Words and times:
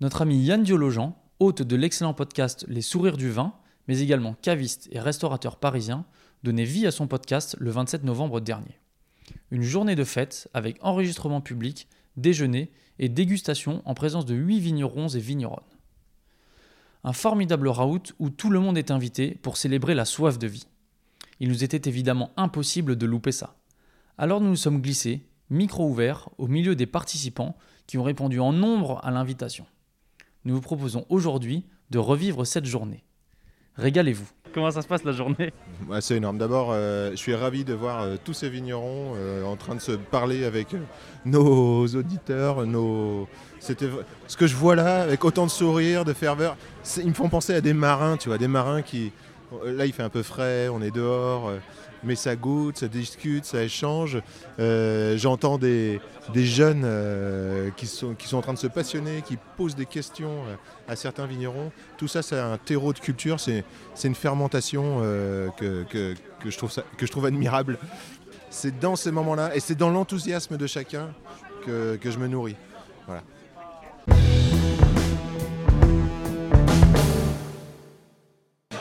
Notre 0.00 0.22
ami 0.22 0.38
Yann 0.38 0.62
Diologen, 0.62 1.12
hôte 1.40 1.62
de 1.62 1.74
l'excellent 1.74 2.14
podcast 2.14 2.64
Les 2.68 2.82
Sourires 2.82 3.16
du 3.16 3.30
Vin, 3.30 3.52
mais 3.88 3.98
également 3.98 4.34
caviste 4.34 4.88
et 4.92 5.00
restaurateur 5.00 5.56
parisien, 5.56 6.04
donnait 6.44 6.62
vie 6.62 6.86
à 6.86 6.92
son 6.92 7.08
podcast 7.08 7.56
le 7.58 7.72
27 7.72 8.04
novembre 8.04 8.40
dernier. 8.40 8.78
Une 9.50 9.64
journée 9.64 9.96
de 9.96 10.04
fête 10.04 10.48
avec 10.54 10.78
enregistrement 10.82 11.40
public, 11.40 11.88
déjeuner 12.16 12.70
et 13.00 13.08
dégustation 13.08 13.82
en 13.86 13.94
présence 13.94 14.24
de 14.24 14.36
8 14.36 14.60
vignerons 14.60 15.08
et 15.08 15.18
vigneronnes. 15.18 15.64
Un 17.02 17.12
formidable 17.12 17.66
raout 17.66 18.14
où 18.20 18.30
tout 18.30 18.50
le 18.50 18.60
monde 18.60 18.78
est 18.78 18.92
invité 18.92 19.32
pour 19.42 19.56
célébrer 19.56 19.96
la 19.96 20.04
soif 20.04 20.38
de 20.38 20.46
vie. 20.46 20.68
Il 21.40 21.48
nous 21.48 21.64
était 21.64 21.88
évidemment 21.88 22.30
impossible 22.36 22.94
de 22.94 23.06
louper 23.06 23.32
ça. 23.32 23.56
Alors 24.16 24.40
nous 24.40 24.50
nous 24.50 24.54
sommes 24.54 24.80
glissés, 24.80 25.26
micro 25.50 25.88
ouvert, 25.88 26.28
au 26.38 26.46
milieu 26.46 26.76
des 26.76 26.86
participants 26.86 27.56
qui 27.88 27.98
ont 27.98 28.04
répondu 28.04 28.38
en 28.38 28.52
nombre 28.52 29.00
à 29.02 29.10
l'invitation. 29.10 29.66
Nous 30.48 30.54
vous 30.54 30.62
proposons 30.62 31.04
aujourd'hui 31.10 31.66
de 31.90 31.98
revivre 31.98 32.46
cette 32.46 32.64
journée. 32.64 33.04
Régalez-vous. 33.74 34.24
Comment 34.54 34.70
ça 34.70 34.80
se 34.80 34.88
passe 34.88 35.04
la 35.04 35.12
journée? 35.12 35.52
Ouais, 35.90 36.00
C'est 36.00 36.16
énorme. 36.16 36.38
D'abord, 36.38 36.70
euh, 36.72 37.10
je 37.10 37.16
suis 37.16 37.34
ravi 37.34 37.66
de 37.66 37.74
voir 37.74 38.00
euh, 38.00 38.16
tous 38.24 38.32
ces 38.32 38.48
vignerons 38.48 39.12
euh, 39.14 39.44
en 39.44 39.56
train 39.56 39.74
de 39.74 39.80
se 39.80 39.92
parler 39.92 40.46
avec 40.46 40.68
nos 41.26 41.86
auditeurs. 41.88 42.66
Nos... 42.66 43.28
C'était 43.60 43.90
ce 44.26 44.38
que 44.38 44.46
je 44.46 44.56
vois 44.56 44.74
là, 44.74 45.02
avec 45.02 45.22
autant 45.22 45.44
de 45.44 45.50
sourires, 45.50 46.06
de 46.06 46.14
ferveur. 46.14 46.56
Ils 46.96 47.08
me 47.08 47.12
font 47.12 47.28
penser 47.28 47.52
à 47.52 47.60
des 47.60 47.74
marins, 47.74 48.16
tu 48.16 48.30
vois, 48.30 48.38
des 48.38 48.48
marins 48.48 48.80
qui. 48.80 49.12
Là, 49.64 49.86
il 49.86 49.92
fait 49.92 50.02
un 50.02 50.10
peu 50.10 50.22
frais, 50.22 50.68
on 50.68 50.82
est 50.82 50.90
dehors, 50.90 51.48
euh, 51.48 51.56
mais 52.04 52.14
ça 52.16 52.36
goûte, 52.36 52.76
ça 52.78 52.88
discute, 52.88 53.44
ça 53.46 53.62
échange. 53.62 54.18
Euh, 54.60 55.16
J'entends 55.16 55.56
des, 55.58 56.00
des 56.34 56.44
jeunes 56.44 56.82
euh, 56.84 57.70
qui, 57.76 57.86
sont, 57.86 58.14
qui 58.14 58.28
sont 58.28 58.36
en 58.36 58.42
train 58.42 58.52
de 58.52 58.58
se 58.58 58.66
passionner, 58.66 59.22
qui 59.22 59.38
posent 59.56 59.74
des 59.74 59.86
questions 59.86 60.44
euh, 60.46 60.54
à 60.86 60.96
certains 60.96 61.26
vignerons. 61.26 61.72
Tout 61.96 62.08
ça, 62.08 62.20
c'est 62.22 62.38
un 62.38 62.58
terreau 62.58 62.92
de 62.92 62.98
culture, 62.98 63.40
c'est 63.40 63.64
une 64.04 64.14
fermentation 64.14 65.00
euh, 65.02 65.48
que, 65.56 65.84
que- 65.84 66.14
que 66.42 66.50
je 66.50 66.56
trouve 66.58 66.72
que 66.96 67.04
je 67.06 67.10
trouve 67.10 67.26
admirable. 67.26 67.78
C'est 68.50 68.78
dans 68.78 68.96
ces 68.96 69.10
moments-là 69.10 69.56
et 69.56 69.60
c'est 69.60 69.74
dans 69.74 69.90
l'enthousiasme 69.90 70.56
de 70.56 70.66
chacun 70.66 71.10
que, 71.66 71.96
que 71.96 72.10
je 72.10 72.18
me 72.18 72.28
nourris. 72.28 72.56
Voilà. 73.06 73.22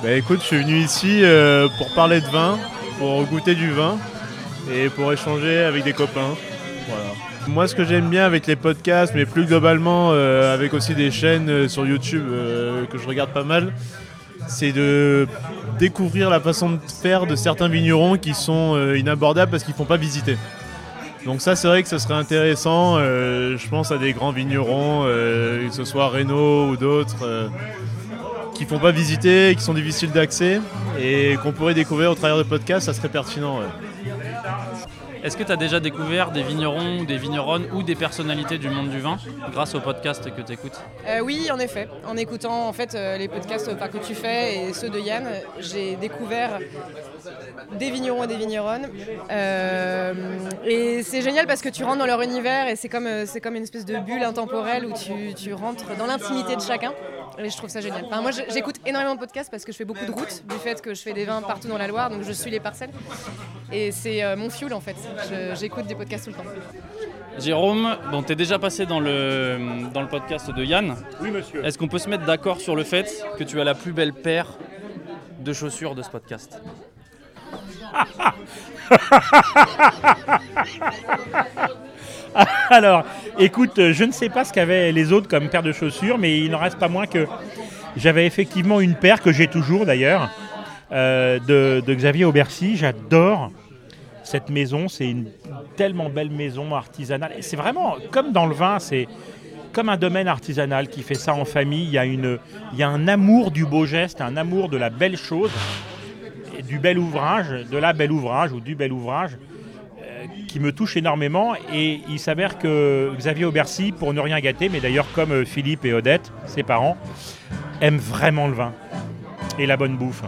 Bah 0.07 0.13
écoute, 0.13 0.39
je 0.39 0.45
suis 0.45 0.63
venu 0.63 0.77
ici 0.77 1.19
euh, 1.21 1.67
pour 1.77 1.93
parler 1.93 2.21
de 2.21 2.27
vin, 2.27 2.57
pour 2.97 3.25
goûter 3.25 3.55
du 3.55 3.71
vin 3.71 3.97
et 4.73 4.87
pour 4.87 5.11
échanger 5.11 5.57
avec 5.57 5.83
des 5.83 5.91
copains. 5.91 6.33
Moi, 7.45 7.67
ce 7.67 7.75
que 7.75 7.83
j'aime 7.83 8.09
bien 8.09 8.23
avec 8.23 8.47
les 8.47 8.55
podcasts, 8.55 9.13
mais 9.13 9.25
plus 9.25 9.43
globalement 9.43 10.11
euh, 10.13 10.53
avec 10.53 10.73
aussi 10.73 10.95
des 10.95 11.11
chaînes 11.11 11.49
euh, 11.49 11.67
sur 11.67 11.85
YouTube 11.85 12.23
que 12.89 12.97
je 12.97 13.05
regarde 13.05 13.31
pas 13.31 13.43
mal, 13.43 13.73
c'est 14.47 14.71
de 14.71 15.27
découvrir 15.77 16.29
la 16.29 16.39
façon 16.39 16.69
de 16.69 16.79
faire 17.01 17.25
de 17.25 17.35
certains 17.35 17.67
vignerons 17.67 18.17
qui 18.17 18.33
sont 18.33 18.81
inabordables 18.93 19.51
parce 19.51 19.65
qu'ils 19.65 19.73
ne 19.73 19.77
font 19.77 19.83
pas 19.83 19.97
visiter. 19.97 20.37
Donc 21.25 21.41
ça, 21.41 21.57
c'est 21.57 21.67
vrai 21.67 21.83
que 21.83 21.89
ce 21.89 21.97
serait 21.97 22.13
intéressant. 22.13 22.97
je 22.97 23.67
pense 23.67 23.91
à 23.91 23.97
des 23.97 24.13
grands 24.13 24.31
vignerons, 24.31 25.03
que 25.03 25.67
ce 25.73 25.83
soit 25.83 26.07
Renault 26.07 26.69
ou 26.69 26.77
d'autres. 26.77 27.49
Qui 28.57 28.65
font 28.65 28.79
pas 28.79 28.91
visiter, 28.91 29.53
qui 29.55 29.61
sont 29.63 29.73
difficiles 29.73 30.11
d'accès 30.11 30.59
et 30.99 31.37
qu'on 31.43 31.51
pourrait 31.51 31.75
découvrir 31.75 32.11
au 32.11 32.15
travers 32.15 32.37
de 32.37 32.43
podcasts, 32.43 32.87
ça 32.87 32.93
serait 32.93 33.09
pertinent. 33.09 33.59
ouais. 33.59 33.65
Est-ce 35.23 35.35
que 35.35 35.43
tu 35.43 35.51
as 35.51 35.57
déjà 35.57 35.79
découvert 35.79 36.31
des 36.31 36.41
vignerons, 36.43 37.03
des 37.03 37.17
vigneronnes 37.17 37.65
ou 37.73 37.83
des 37.83 37.95
personnalités 37.95 38.57
du 38.57 38.69
monde 38.69 38.89
du 38.89 38.99
vin 38.99 39.17
grâce 39.51 39.75
au 39.75 39.79
podcast 39.81 40.23
que 40.33 40.41
tu 40.41 40.53
écoutes 40.53 40.79
Euh, 41.07 41.19
oui, 41.19 41.49
en 41.51 41.59
effet. 41.59 41.87
En 42.07 42.15
écoutant 42.15 42.67
en 42.67 42.71
fait 42.73 42.95
euh, 42.95 43.17
les 43.17 43.27
podcasts 43.27 43.69
enfin, 43.73 43.89
que 43.89 43.97
tu 43.97 44.15
fais 44.15 44.69
et 44.69 44.73
ceux 44.73 44.89
de 44.89 44.99
Yann, 44.99 45.25
j'ai 45.59 45.95
découvert 45.97 46.59
des 47.77 47.91
vignerons 47.91 48.23
et 48.23 48.27
des 48.27 48.37
vigneronnes. 48.37 48.87
Euh, 49.29 50.13
et 50.65 51.03
c'est 51.03 51.21
génial 51.21 51.45
parce 51.45 51.61
que 51.61 51.69
tu 51.69 51.83
rentres 51.83 51.97
dans 51.99 52.05
leur 52.05 52.21
univers 52.21 52.69
et 52.69 52.75
c'est 52.75 52.89
comme, 52.89 53.07
euh, 53.07 53.25
c'est 53.25 53.41
comme 53.41 53.55
une 53.55 53.63
espèce 53.63 53.85
de 53.85 53.97
bulle 53.97 54.23
intemporelle 54.23 54.85
où 54.85 54.93
tu, 54.93 55.33
tu 55.35 55.53
rentres 55.53 55.95
dans 55.97 56.05
l'intimité 56.05 56.55
de 56.55 56.61
chacun. 56.61 56.93
Et 57.39 57.49
je 57.49 57.57
trouve 57.57 57.69
ça 57.69 57.81
génial. 57.81 58.03
Enfin, 58.05 58.21
moi, 58.21 58.31
j'écoute 58.31 58.77
énormément 58.85 59.15
de 59.15 59.19
podcasts 59.19 59.51
parce 59.51 59.63
que 59.63 59.71
je 59.71 59.77
fais 59.77 59.85
beaucoup 59.85 60.05
de 60.05 60.11
routes 60.11 60.43
du 60.47 60.55
fait 60.55 60.81
que 60.81 60.93
je 60.93 61.01
fais 61.01 61.13
des 61.13 61.25
vins 61.25 61.41
partout 61.41 61.67
dans 61.67 61.77
la 61.77 61.87
Loire, 61.87 62.09
donc 62.09 62.23
je 62.23 62.31
suis 62.31 62.49
les 62.49 62.59
parcelles. 62.59 62.89
Et 63.71 63.91
c'est 63.91 64.23
euh, 64.23 64.35
mon 64.35 64.49
fuel 64.49 64.73
en 64.73 64.81
fait. 64.81 64.95
J'écoute 65.59 65.85
des 65.87 65.95
podcasts 65.95 66.25
tout 66.25 66.31
le 66.31 66.37
temps. 66.37 66.49
Jérôme, 67.37 67.95
bon, 68.11 68.23
tu 68.23 68.31
es 68.31 68.35
déjà 68.35 68.57
passé 68.57 68.87
dans 68.87 68.99
le, 68.99 69.87
dans 69.93 70.01
le 70.01 70.07
podcast 70.07 70.49
de 70.49 70.63
Yann. 70.63 70.95
Oui, 71.21 71.29
monsieur. 71.29 71.63
Est-ce 71.63 71.77
qu'on 71.77 71.87
peut 71.87 71.99
se 71.99 72.09
mettre 72.09 72.25
d'accord 72.25 72.59
sur 72.59 72.75
le 72.75 72.83
fait 72.83 73.23
que 73.37 73.43
tu 73.43 73.61
as 73.61 73.63
la 73.63 73.75
plus 73.75 73.93
belle 73.93 74.13
paire 74.13 74.47
de 75.39 75.53
chaussures 75.53 75.93
de 75.93 76.01
ce 76.01 76.09
podcast? 76.09 76.59
Alors, 82.69 83.05
écoute, 83.39 83.79
euh, 83.79 83.93
je 83.93 84.03
ne 84.03 84.11
sais 84.11 84.29
pas 84.29 84.45
ce 84.45 84.53
qu'avaient 84.53 84.91
les 84.91 85.11
autres 85.11 85.27
comme 85.27 85.49
paire 85.49 85.63
de 85.63 85.71
chaussures, 85.71 86.17
mais 86.17 86.39
il 86.39 86.51
n'en 86.51 86.59
reste 86.59 86.77
pas 86.77 86.87
moins 86.87 87.07
que 87.07 87.27
j'avais 87.95 88.25
effectivement 88.25 88.79
une 88.79 88.95
paire, 88.95 89.21
que 89.21 89.31
j'ai 89.31 89.47
toujours 89.47 89.85
d'ailleurs, 89.85 90.29
euh, 90.91 91.39
de, 91.39 91.93
Xavier 91.93 92.25
Aubercy. 92.25 92.77
J'adore 92.77 93.51
cette 94.23 94.49
maison, 94.49 94.87
c'est 94.87 95.09
une 95.09 95.29
tellement 95.75 96.09
belle 96.09 96.29
maison 96.29 96.75
artisanale. 96.75 97.33
C'est 97.41 97.55
vraiment 97.55 97.95
comme 98.11 98.31
dans 98.31 98.45
le 98.45 98.53
vin, 98.53 98.79
c'est 98.79 99.07
comme 99.71 99.89
un 99.89 99.97
domaine 99.97 100.27
artisanal 100.27 100.89
qui 100.89 101.01
fait 101.01 101.15
ça 101.15 101.33
en 101.33 101.45
famille. 101.45 101.85
Il 101.85 101.91
y, 101.91 101.97
a 101.97 102.05
une, 102.05 102.39
il 102.73 102.79
y 102.79 102.83
a 102.83 102.89
un 102.89 103.07
amour 103.07 103.51
du 103.51 103.65
beau 103.65 103.85
geste, 103.85 104.21
un 104.21 104.35
amour 104.35 104.69
de 104.69 104.77
la 104.77 104.89
belle 104.89 105.17
chose, 105.17 105.51
du 106.67 106.79
bel 106.79 106.97
ouvrage, 106.97 107.49
de 107.49 107.77
la 107.77 107.93
belle 107.93 108.11
ouvrage 108.11 108.51
ou 108.51 108.59
du 108.59 108.75
bel 108.75 108.91
ouvrage 108.91 109.37
qui 110.47 110.59
me 110.59 110.71
touche 110.71 110.97
énormément. 110.97 111.55
Et 111.73 112.01
il 112.09 112.19
s'avère 112.19 112.57
que 112.57 113.11
Xavier 113.17 113.45
Aubercy, 113.45 113.91
pour 113.91 114.13
ne 114.13 114.19
rien 114.19 114.39
gâter, 114.39 114.69
mais 114.69 114.79
d'ailleurs 114.79 115.07
comme 115.13 115.31
euh, 115.31 115.45
Philippe 115.45 115.85
et 115.85 115.93
Odette, 115.93 116.31
ses 116.45 116.63
parents, 116.63 116.97
aiment 117.81 117.97
vraiment 117.97 118.47
le 118.47 118.53
vin 118.53 118.73
et 119.59 119.65
la 119.65 119.77
bonne 119.77 119.97
bouffe. 119.97 120.23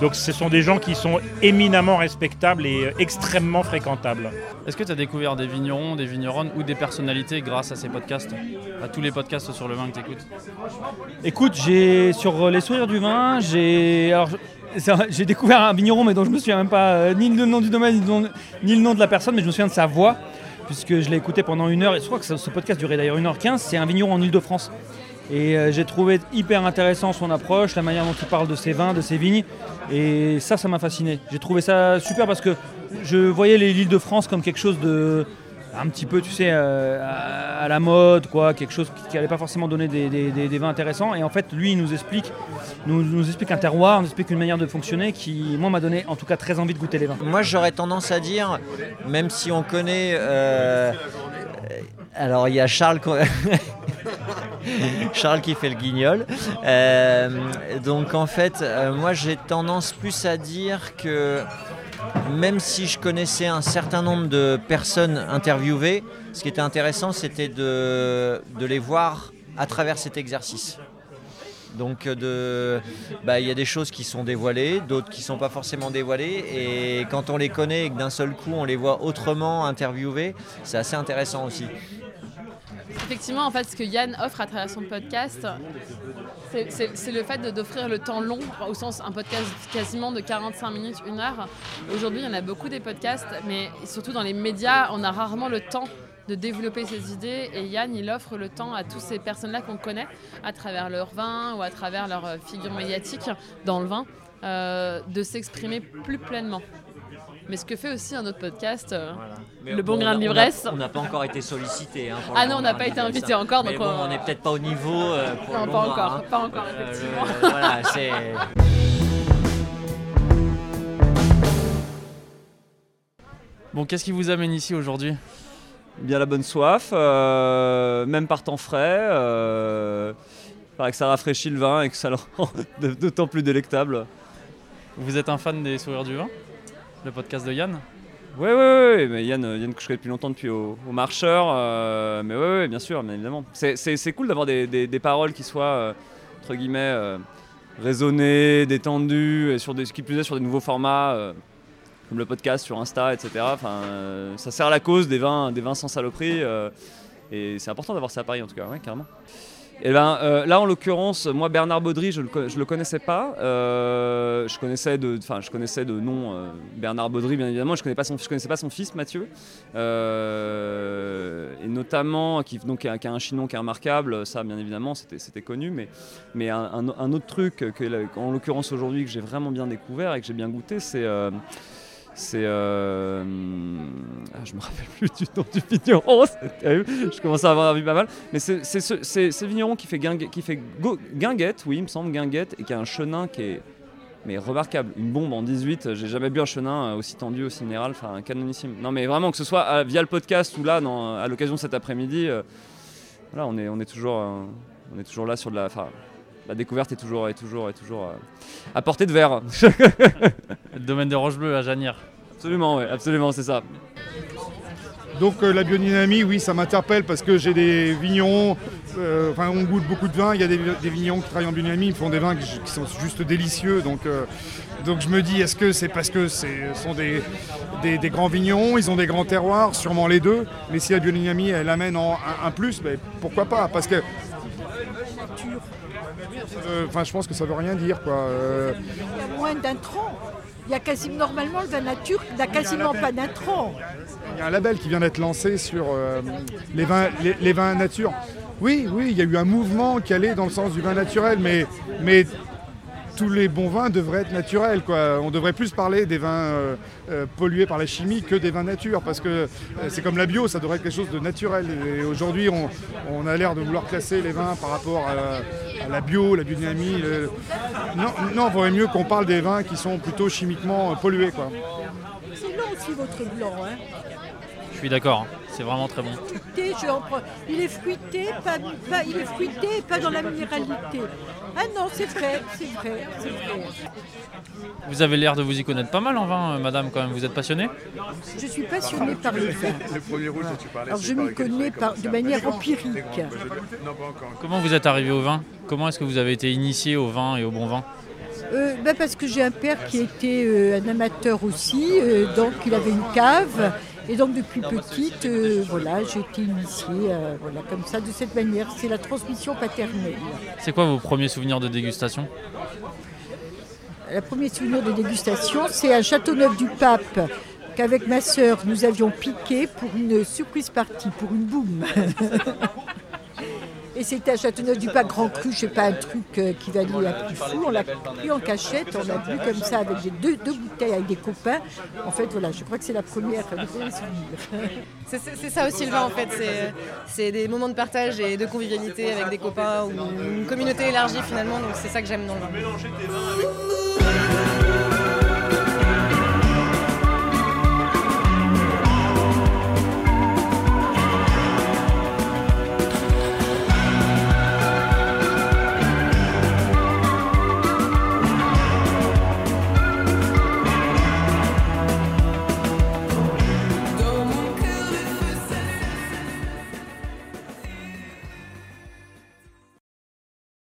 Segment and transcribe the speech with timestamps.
[0.00, 4.30] Donc ce sont des gens qui sont éminemment respectables et euh, extrêmement fréquentables.
[4.66, 7.90] Est-ce que tu as découvert des vignerons, des vigneronnes ou des personnalités grâce à ces
[7.90, 8.34] podcasts?
[8.82, 10.26] À tous les podcasts sur le vin que tu écoutes
[11.22, 14.30] Écoute, j'ai sur euh, les sourires du vin, j'ai alors
[15.08, 17.60] j'ai découvert un vigneron, mais dont je me souviens même pas euh, ni le nom
[17.60, 18.00] du domaine
[18.62, 20.16] ni le nom, de la personne, mais je me souviens de sa voix
[20.66, 21.96] puisque je l'ai écouté pendant une heure.
[21.96, 23.58] Et je crois que ce, podcast durait d'ailleurs 1h15.
[23.58, 24.70] C'est un vigneron en Ile-de-France.
[25.32, 28.72] Et euh, j'ai trouvé hyper intéressant son approche, la manière dont il parle de ses
[28.72, 29.44] vins, de ses vignes.
[29.92, 31.18] Et ça, ça m'a fasciné.
[31.32, 32.54] J'ai trouvé ça super parce que
[33.02, 35.26] je voyais les- l'Île-de-France comme quelque chose de
[35.76, 36.98] un petit peu, tu sais, euh,
[37.60, 41.14] à, la mode, quoi, quelque chose qui n'allait pas forcément donner des, des- vins intéressants.
[41.14, 42.32] Et en fait, lui, il nous explique,
[42.86, 46.04] nous, nous explique un terroir, nous explique une manière de fonctionner qui, moi, m'a donné
[46.08, 47.16] en tout cas très envie de goûter les vins.
[47.22, 48.58] Moi, j'aurais tendance à dire,
[49.06, 50.12] même si on connaît.
[50.14, 50.92] euh,
[52.16, 53.00] alors, il y a Charles,
[55.12, 56.26] Charles qui fait le guignol.
[56.64, 57.28] Euh,
[57.82, 58.64] donc, en fait,
[58.96, 61.40] moi, j'ai tendance plus à dire que
[62.30, 66.02] même si je connaissais un certain nombre de personnes interviewées,
[66.32, 70.78] ce qui était intéressant, c'était de, les voir à travers cet exercice.
[71.74, 72.80] Donc euh,
[73.24, 75.90] bah, il y a des choses qui sont dévoilées, d'autres qui ne sont pas forcément
[75.90, 79.66] dévoilées, et quand on les connaît et que d'un seul coup on les voit autrement
[79.66, 81.66] interviewés, c'est assez intéressant aussi.
[82.90, 85.46] Effectivement, en fait, ce que Yann offre à travers son podcast,
[86.50, 88.38] c'est- le fait d'offrir le temps long,
[88.68, 91.48] au sens un podcast quasiment de 45 minutes, une heure.
[91.94, 95.10] Aujourd'hui, il y en a beaucoup des podcasts, mais surtout dans les médias, on a
[95.10, 95.84] rarement le temps
[96.28, 97.50] de développer ses idées.
[97.54, 100.06] Et Yann, il offre le temps à toutes ces personnes-là qu'on connaît,
[100.44, 103.28] à travers leur vin ou à travers leur euh, figure médiatique
[103.64, 104.04] dans le vin,
[104.44, 106.62] euh, de s'exprimer plus pleinement.
[107.50, 109.10] Mais ce que fait aussi un autre podcast, euh,
[109.66, 110.68] Le bon on grain de l'ivresse.
[110.72, 112.10] On n'a pas encore été sollicité.
[112.10, 113.90] hein, pour Ah le non, bon on n'a pas été invité encore, Mais donc bon,
[114.04, 116.22] on- n'est peut-être pas au niveau euh, pour Non, le pas bon grain, encore, hein.
[116.30, 117.24] pas encore, Euh, le- effectivement.
[117.50, 118.10] voilà, c'est.
[123.72, 125.14] Bon, qu'est-ce qui vous amène ici aujourd'hui?
[125.98, 128.98] Bien la bonne soif, euh, même par temps frais.
[129.00, 130.12] Euh,
[130.72, 132.50] il paraît que ça rafraîchit le vin et que ça le rend
[133.00, 134.06] d'autant plus délectable.
[134.96, 136.28] Vous êtes un fan des Sourires du Vin?
[137.04, 137.78] Le podcast de Yann
[138.38, 141.46] Oui, oui, oui, mais Yann, euh, Yann que je connais depuis longtemps, depuis au, Marcheur.
[141.48, 143.44] euh, mais oui, bien sûr, bien évidemment.
[143.52, 145.92] C'est- cool d'avoir des, des- paroles qui soient, euh,
[146.42, 147.16] entre guillemets,
[147.82, 151.32] raisonnées, détendues, et sur des, qui plus est sur des nouveaux formats.
[152.08, 153.30] comme le podcast sur Insta, etc.
[153.54, 153.82] Enfin,
[154.36, 156.42] ça sert la cause des vins, des vins sans saloperie.
[157.32, 159.06] et c'est important d'avoir ça à Paris, en tout cas, ouais, carrément.
[159.82, 163.34] Et ben, euh, là, en l'occurrence, moi, Bernard Baudry, je ne le, le connaissais pas.
[163.38, 167.74] Euh, je, connaissais de, je connaissais de nom euh, Bernard Baudry, bien évidemment.
[167.76, 169.26] Je ne connaissais, pas son- fils, Mathieu.
[169.74, 169.78] Et
[171.68, 175.70] notamment, qui, donc, qui a, un chinon qui est remarquable, ça, bien évidemment, c'était connu.
[175.70, 175.88] Mais,
[176.34, 180.14] mais un, un- un autre truc, que, en l'occurrence aujourd'hui, que j'ai vraiment bien découvert
[180.14, 181.06] et que j'ai bien goûté, c'est.
[182.20, 182.42] Euh, c'est.
[182.44, 183.24] euh,
[184.34, 186.24] ah, je me rappelle plus du nom du vigneron.
[186.62, 188.06] Je commence à avoir envie pas mal.
[188.32, 192.12] Mais c'est ce, vigneron qui fait, guingue- qui fait go- guinguette, oui, il me semble,
[192.12, 193.62] guinguette, et qui a un chenin qui est
[194.26, 194.92] mais remarquable.
[194.98, 198.12] Une bombe en 18, j'ai jamais bu un chenin euh, aussi tendu, aussi minéral, enfin
[198.14, 198.74] un canonissime.
[198.82, 201.72] Non, mais vraiment, que ce soit euh, via le podcast ou là, à l'occasion cet
[201.72, 202.42] après-midi, euh,
[203.32, 204.42] voilà, on est, on, est toujours, euh,
[204.94, 205.64] on est toujours là sur de la.
[205.66, 205.86] Enfin,
[206.48, 208.12] la découverte est toujours, est toujours, est toujours euh,
[208.74, 209.40] à portée de verre.
[210.80, 211.96] Le domaine de Rochebleu à Janière.
[212.34, 213.62] absolument, ouais, absolument, c'est ça.
[215.20, 218.56] Donc euh, la biodynamie, oui, ça m'interpelle parce que j'ai des vignerons,
[218.98, 221.46] euh, enfin on goûte beaucoup de vins, il y a des, des vignerons qui travaillent
[221.48, 223.82] en biodynamie, ils font des vins qui, qui sont juste délicieux.
[223.82, 224.24] Donc, euh,
[224.86, 227.22] donc je me dis, est-ce que c'est parce que ce sont des,
[227.82, 231.00] des, des grands vignerons, ils ont des grands terroirs, sûrement les deux, mais si la
[231.00, 233.68] biodynamie elle amène en un, un plus, ben, pourquoi pas?
[233.68, 234.02] Parce que veut-
[236.88, 238.14] Enfin, je pense que ça veut rien dire, quoi.
[238.14, 240.18] Euh, Il y a moins d'intrants.
[240.70, 243.74] Il y a quasiment, normalement, le vin nature n'a quasiment pas d'intrants.
[244.36, 246.22] Il y a un label qui vient d'être lancé sur euh,
[246.76, 248.12] les, vins, les, les vins nature.
[248.60, 250.94] Oui, oui, il y a eu un mouvement qui allait dans le sens du vin
[250.94, 251.66] naturel, mais,
[252.02, 252.24] mais
[253.20, 254.80] tous les bons vins devraient être naturels.
[254.88, 256.76] On devrait plus parler des vins euh,
[257.10, 259.46] euh, pollués par la chimie que des vins nature, parce que euh,
[259.90, 261.66] c'est comme la bio, ça devrait être quelque chose de naturel.
[261.86, 265.14] Et aujourd'hui, on, a l'air de vouloir classer les vins par rapport à
[265.86, 267.02] la, bio, la biodynamie.
[267.94, 271.30] Non, non, il vaudrait mieux qu'on parle des vins qui sont plutôt chimiquement pollués.
[272.34, 273.52] C'est aussi votre blanc.
[273.64, 274.09] Hein.
[274.80, 275.36] Je suis d'accord, hein.
[275.50, 276.08] c'est vraiment très bon.
[276.26, 278.56] Fruité, je en prends- Il est fruité, pas,
[278.88, 281.00] pas- il est fruité et pas dans la minéralité.
[281.54, 283.60] Ah non, c'est vrai, c'est vrai, c'est vrai.
[284.88, 287.10] Vous avez l'air de vous y connaître pas mal en vin, euh, madame, quand même.
[287.12, 287.68] Vous êtes passionnée?
[288.40, 289.68] Je suis passionnée par les vins.
[290.86, 293.04] Alors je m'y connais par, de manière empirique.
[294.40, 295.42] Comment vous êtes arrivé au vin?
[295.66, 297.84] Comment est-ce que vous avez été initié au vin et au bon vin?
[298.54, 302.52] Euh, ben parce que j'ai un père qui était euh, un amateur aussi, euh, donc
[302.66, 303.72] il avait une cave.
[304.08, 308.34] Et donc depuis petite, euh, voilà, j'ai été initiée euh, voilà, comme ça, de cette
[308.34, 308.68] manière.
[308.76, 310.14] C'est la transmission paternelle.
[310.58, 312.26] C'est quoi vos premiers souvenirs de dégustation?
[314.12, 317.30] Le premier souvenir de dégustation, c'est à Châteauneuf-du-Pape
[317.76, 321.84] qu'avec ma sœur, nous avions piqué pour une surprise partie, pour une boum.
[324.00, 327.12] Et c'était à Châteauneuf-du-Pape Grand Cru, je sais pas, un truc euh, qui valait un
[327.12, 327.64] prix fou.
[327.66, 331.06] On l'a pris en cachette, on l'a bu comme ça avec deux, deux bouteilles avec
[331.06, 331.58] des copains.
[332.06, 333.44] En fait, voilà, je crois que c'est la première.
[335.06, 336.72] C'est- ça aussi le vin en fait, c'est-
[337.08, 341.20] c'est des moments de partage et de convivialité avec des copains ou une communauté élargie
[341.26, 342.46] finalement, donc c'est ça que j'aime dans le vin.